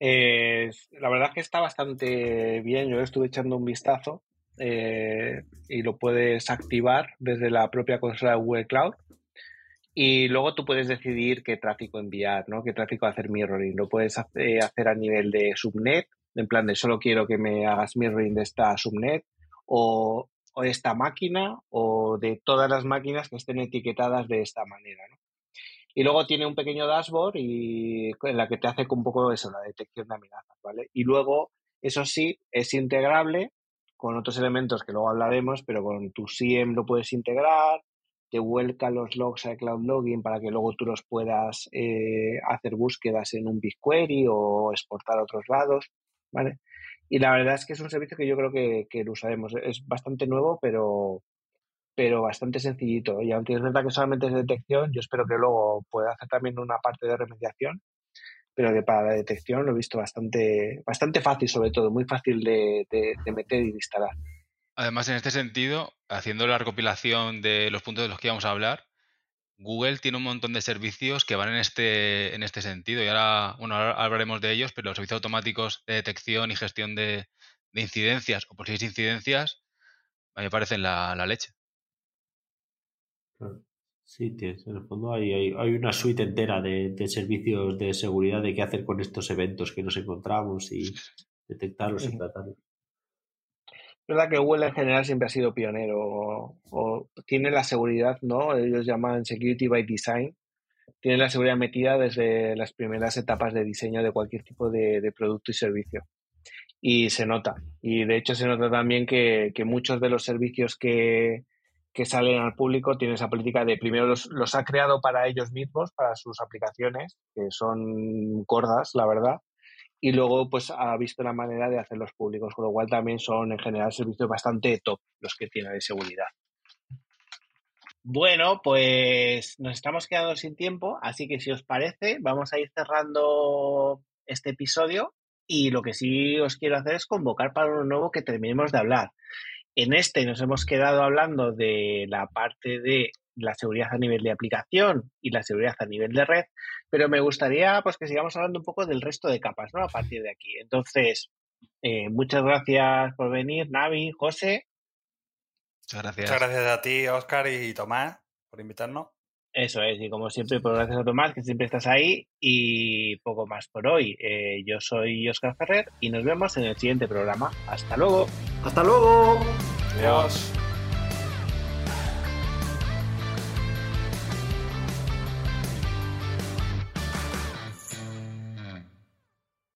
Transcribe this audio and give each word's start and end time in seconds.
Eh, 0.00 0.70
la 0.92 1.08
verdad 1.08 1.28
es 1.28 1.34
que 1.34 1.40
está 1.40 1.60
bastante 1.60 2.60
bien. 2.60 2.88
Yo 2.88 3.00
estuve 3.00 3.26
echando 3.26 3.56
un 3.56 3.64
vistazo 3.64 4.22
eh, 4.58 5.44
y 5.68 5.82
lo 5.82 5.96
puedes 5.96 6.50
activar 6.50 7.10
desde 7.18 7.50
la 7.50 7.70
propia 7.70 8.00
consola 8.00 8.32
de 8.32 8.38
Google 8.38 8.66
Cloud. 8.66 8.94
Y 9.94 10.28
luego 10.28 10.54
tú 10.54 10.64
puedes 10.64 10.86
decidir 10.86 11.42
qué 11.42 11.56
tráfico 11.56 11.98
enviar, 11.98 12.44
¿no? 12.48 12.62
Qué 12.62 12.72
tráfico 12.72 13.06
hacer 13.06 13.30
mirroring. 13.30 13.76
Lo 13.76 13.88
puedes 13.88 14.16
eh, 14.36 14.60
hacer 14.60 14.88
a 14.88 14.94
nivel 14.94 15.30
de 15.32 15.52
subnet, 15.56 16.06
en 16.36 16.46
plan 16.46 16.66
de 16.66 16.76
solo 16.76 17.00
quiero 17.00 17.26
que 17.26 17.36
me 17.36 17.66
hagas 17.66 17.96
mirroring 17.96 18.34
de 18.34 18.42
esta 18.42 18.76
subnet 18.76 19.24
o, 19.66 20.28
esta 20.62 20.94
máquina 20.94 21.56
o 21.68 22.18
de 22.18 22.40
todas 22.44 22.68
las 22.68 22.84
máquinas 22.84 23.28
que 23.28 23.36
estén 23.36 23.60
etiquetadas 23.60 24.26
de 24.26 24.40
esta 24.40 24.64
manera, 24.64 25.02
¿no? 25.08 25.16
Y 25.94 26.02
luego 26.04 26.26
tiene 26.26 26.46
un 26.46 26.54
pequeño 26.54 26.86
dashboard 26.86 27.36
y 27.36 28.10
en 28.22 28.36
la 28.36 28.48
que 28.48 28.58
te 28.58 28.68
hace 28.68 28.86
un 28.90 29.02
poco 29.02 29.32
eso, 29.32 29.50
la 29.50 29.60
detección 29.60 30.06
de 30.08 30.14
amenazas, 30.14 30.56
¿vale? 30.62 30.90
Y 30.92 31.04
luego, 31.04 31.50
eso 31.82 32.04
sí, 32.04 32.38
es 32.52 32.74
integrable 32.74 33.52
con 33.96 34.16
otros 34.16 34.38
elementos 34.38 34.84
que 34.84 34.92
luego 34.92 35.10
hablaremos, 35.10 35.64
pero 35.64 35.82
con 35.82 36.12
tu 36.12 36.28
SIEM 36.28 36.74
lo 36.74 36.86
puedes 36.86 37.12
integrar, 37.12 37.80
te 38.30 38.38
vuelca 38.38 38.90
los 38.90 39.16
logs 39.16 39.46
a 39.46 39.56
Cloud 39.56 39.84
Login 39.84 40.22
para 40.22 40.38
que 40.40 40.50
luego 40.50 40.72
tú 40.74 40.84
los 40.84 41.02
puedas 41.02 41.68
eh, 41.72 42.38
hacer 42.48 42.76
búsquedas 42.76 43.34
en 43.34 43.48
un 43.48 43.58
BigQuery 43.58 44.26
o 44.28 44.70
exportar 44.72 45.18
a 45.18 45.22
otros 45.22 45.44
lados, 45.48 45.90
¿vale? 46.32 46.58
Y 47.08 47.18
la 47.18 47.32
verdad 47.32 47.54
es 47.54 47.66
que 47.66 47.72
es 47.72 47.80
un 47.80 47.90
servicio 47.90 48.16
que 48.16 48.26
yo 48.26 48.36
creo 48.36 48.52
que, 48.52 48.86
que 48.90 49.02
lo 49.02 49.12
usaremos. 49.12 49.54
Es 49.62 49.86
bastante 49.86 50.26
nuevo, 50.26 50.58
pero, 50.60 51.22
pero 51.98 52.22
bastante 52.22 52.60
sencillito. 52.60 53.20
Y 53.22 53.32
aunque 53.32 53.54
es 53.54 53.60
verdad 53.60 53.82
que 53.82 53.90
solamente 53.90 54.28
es 54.28 54.32
detección, 54.32 54.92
yo 54.92 55.00
espero 55.00 55.26
que 55.26 55.34
luego 55.34 55.84
pueda 55.90 56.12
hacer 56.12 56.28
también 56.28 56.56
una 56.60 56.78
parte 56.78 57.08
de 57.08 57.16
remediación, 57.16 57.82
pero 58.54 58.72
que 58.72 58.82
para 58.82 59.08
la 59.08 59.14
detección 59.14 59.66
lo 59.66 59.72
he 59.72 59.74
visto 59.74 59.98
bastante, 59.98 60.80
bastante 60.86 61.20
fácil, 61.20 61.48
sobre 61.48 61.72
todo, 61.72 61.90
muy 61.90 62.04
fácil 62.04 62.44
de, 62.44 62.86
de, 62.88 63.32
meter 63.32 63.62
y 63.62 63.70
de 63.70 63.78
instalar. 63.78 64.10
Además, 64.76 65.08
en 65.08 65.16
este 65.16 65.32
sentido, 65.32 65.92
haciendo 66.08 66.46
la 66.46 66.58
recopilación 66.58 67.42
de 67.42 67.68
los 67.72 67.82
puntos 67.82 68.04
de 68.04 68.08
los 68.08 68.20
que 68.20 68.28
íbamos 68.28 68.44
a 68.44 68.52
hablar, 68.52 68.84
Google 69.56 69.98
tiene 69.98 70.18
un 70.18 70.22
montón 70.22 70.52
de 70.52 70.60
servicios 70.60 71.24
que 71.24 71.34
van 71.34 71.48
en 71.48 71.56
este, 71.56 72.36
en 72.36 72.44
este 72.44 72.62
sentido. 72.62 73.02
Y 73.02 73.08
ahora, 73.08 73.56
bueno, 73.58 73.74
ahora 73.74 74.04
hablaremos 74.04 74.40
de 74.40 74.52
ellos, 74.52 74.70
pero 74.72 74.90
los 74.90 74.96
servicios 74.96 75.16
automáticos 75.16 75.82
de 75.88 75.94
detección 75.94 76.52
y 76.52 76.54
gestión 76.54 76.94
de, 76.94 77.26
de 77.72 77.80
incidencias 77.80 78.46
o 78.48 78.54
posibles 78.54 78.84
incidencias, 78.84 79.64
a 80.36 80.42
mí 80.42 80.46
me 80.46 80.50
parecen 80.50 80.82
la, 80.82 81.16
la 81.16 81.26
leche. 81.26 81.57
Sí, 84.04 84.30
tienes, 84.30 84.66
en 84.66 84.76
el 84.76 84.86
fondo 84.86 85.12
hay, 85.12 85.32
hay, 85.32 85.54
hay 85.56 85.74
una 85.74 85.92
suite 85.92 86.22
entera 86.22 86.62
de, 86.62 86.90
de, 86.90 87.08
servicios 87.08 87.78
de 87.78 87.92
seguridad 87.92 88.42
de 88.42 88.54
qué 88.54 88.62
hacer 88.62 88.84
con 88.84 89.00
estos 89.00 89.30
eventos 89.30 89.72
que 89.72 89.82
nos 89.82 89.98
encontramos 89.98 90.72
y 90.72 90.94
detectarlos 91.46 92.06
y 92.06 92.16
tratarlos 92.16 92.56
verdad 94.08 94.30
que 94.30 94.38
Google 94.38 94.66
en 94.66 94.72
general 94.72 95.04
siempre 95.04 95.26
ha 95.26 95.28
sido 95.28 95.54
pionero 95.54 96.00
o, 96.00 96.58
o, 96.70 97.10
tiene 97.26 97.50
la 97.50 97.62
seguridad, 97.62 98.18
¿no? 98.22 98.56
Ellos 98.56 98.86
llaman 98.86 99.26
Security 99.26 99.68
by 99.68 99.84
Design. 99.84 100.34
Tiene 101.00 101.18
la 101.18 101.28
seguridad 101.28 101.56
metida 101.56 101.98
desde 101.98 102.56
las 102.56 102.72
primeras 102.72 103.16
etapas 103.18 103.52
de 103.52 103.64
diseño 103.64 104.02
de 104.02 104.10
cualquier 104.10 104.42
tipo 104.42 104.70
de, 104.70 105.00
de 105.00 105.12
producto 105.12 105.50
y 105.50 105.54
servicio. 105.54 106.04
Y 106.80 107.10
se 107.10 107.26
nota. 107.26 107.56
Y 107.82 108.04
de 108.04 108.16
hecho 108.16 108.34
se 108.34 108.46
nota 108.46 108.70
también 108.70 109.04
que, 109.04 109.52
que 109.54 109.64
muchos 109.64 110.00
de 110.00 110.08
los 110.08 110.24
servicios 110.24 110.76
que, 110.76 111.44
que, 111.98 112.04
salen 112.06 112.40
al 112.40 112.54
público 112.54 112.96
tienen 112.96 113.14
esa 113.14 113.28
política 113.28 113.64
de 113.64 113.76
primero 113.76 114.06
los, 114.06 114.54
ha 114.54 114.64
creado 114.64 115.00
para 115.00 115.26
ellos 115.26 115.50
mismos, 115.52 115.92
para 115.92 116.14
sus 116.14 116.40
aplicaciones, 116.40 117.16
que 117.34 117.46
son 117.50 118.44
gordas, 118.44 118.90
la 118.94 119.06
verdad 119.06 119.36
y 120.00 120.12
luego 120.12 120.48
pues 120.48 120.70
ha 120.70 120.96
visto 120.96 121.22
la 121.22 121.32
manera 121.32 121.68
de 121.68 121.78
hacerlos 121.78 122.12
públicos, 122.16 122.54
con 122.54 122.64
lo 122.64 122.70
cual 122.70 122.88
también 122.88 123.18
son 123.18 123.52
en 123.52 123.58
general 123.58 123.92
servicios 123.92 124.28
bastante 124.28 124.80
top 124.82 125.00
los 125.20 125.34
que 125.34 125.48
tiene 125.48 125.70
de 125.70 125.80
seguridad. 125.80 126.26
Bueno, 128.04 128.60
pues 128.62 129.56
nos 129.58 129.72
estamos 129.72 130.06
quedando 130.06 130.36
sin 130.36 130.56
tiempo, 130.56 130.98
así 131.02 131.28
que 131.28 131.40
si 131.40 131.50
os 131.50 131.62
parece, 131.62 132.18
vamos 132.20 132.52
a 132.52 132.58
ir 132.58 132.70
cerrando 132.74 134.02
este 134.24 134.50
episodio 134.50 135.14
y 135.46 135.70
lo 135.70 135.82
que 135.82 135.94
sí 135.94 136.38
os 136.38 136.56
quiero 136.56 136.76
hacer 136.76 136.94
es 136.94 137.06
convocar 137.06 137.52
para 137.52 137.70
uno 137.70 137.84
nuevo 137.84 138.10
que 138.10 138.22
terminemos 138.22 138.70
de 138.70 138.78
hablar. 138.78 139.10
En 139.80 139.92
este 139.92 140.26
nos 140.26 140.40
hemos 140.40 140.66
quedado 140.66 141.04
hablando 141.04 141.52
de 141.52 142.06
la 142.08 142.26
parte 142.26 142.80
de 142.80 143.12
la 143.36 143.54
seguridad 143.54 143.86
a 143.92 143.96
nivel 143.96 144.24
de 144.24 144.32
aplicación 144.32 145.12
y 145.20 145.30
la 145.30 145.44
seguridad 145.44 145.76
a 145.78 145.86
nivel 145.86 146.10
de 146.10 146.24
red, 146.24 146.44
pero 146.90 147.08
me 147.08 147.20
gustaría 147.20 147.80
pues 147.82 147.96
que 147.96 148.08
sigamos 148.08 148.34
hablando 148.34 148.58
un 148.58 148.64
poco 148.64 148.86
del 148.86 149.00
resto 149.00 149.28
de 149.28 149.38
capas, 149.38 149.70
¿no? 149.72 149.84
A 149.84 149.88
partir 149.88 150.22
de 150.22 150.32
aquí. 150.32 150.58
Entonces, 150.60 151.30
eh, 151.80 152.08
muchas 152.10 152.42
gracias 152.42 153.14
por 153.14 153.30
venir, 153.30 153.70
Navi, 153.70 154.10
José. 154.10 154.66
Muchas 155.84 156.02
gracias. 156.02 156.28
Muchas 156.28 156.40
gracias 156.40 156.66
a 156.66 156.82
ti, 156.82 157.06
Oscar 157.06 157.46
y 157.46 157.72
Tomás, 157.72 158.18
por 158.50 158.60
invitarnos. 158.60 159.06
Eso 159.58 159.82
es, 159.82 160.00
y 160.00 160.08
como 160.08 160.30
siempre, 160.30 160.60
pues 160.60 160.72
gracias 160.72 160.98
a 161.00 161.02
Tomás, 161.02 161.34
que 161.34 161.42
siempre 161.42 161.64
estás 161.64 161.88
ahí, 161.88 162.28
y 162.38 163.16
poco 163.16 163.44
más 163.44 163.66
por 163.66 163.88
hoy. 163.88 164.16
Eh, 164.20 164.62
yo 164.64 164.76
soy 164.78 165.28
Oscar 165.28 165.56
Ferrer 165.56 165.88
y 165.98 166.10
nos 166.10 166.22
vemos 166.22 166.56
en 166.58 166.64
el 166.66 166.76
siguiente 166.76 167.08
programa. 167.08 167.50
Hasta 167.66 167.96
luego. 167.96 168.28
Hasta 168.62 168.84
luego. 168.84 169.40
Adiós. 169.96 170.52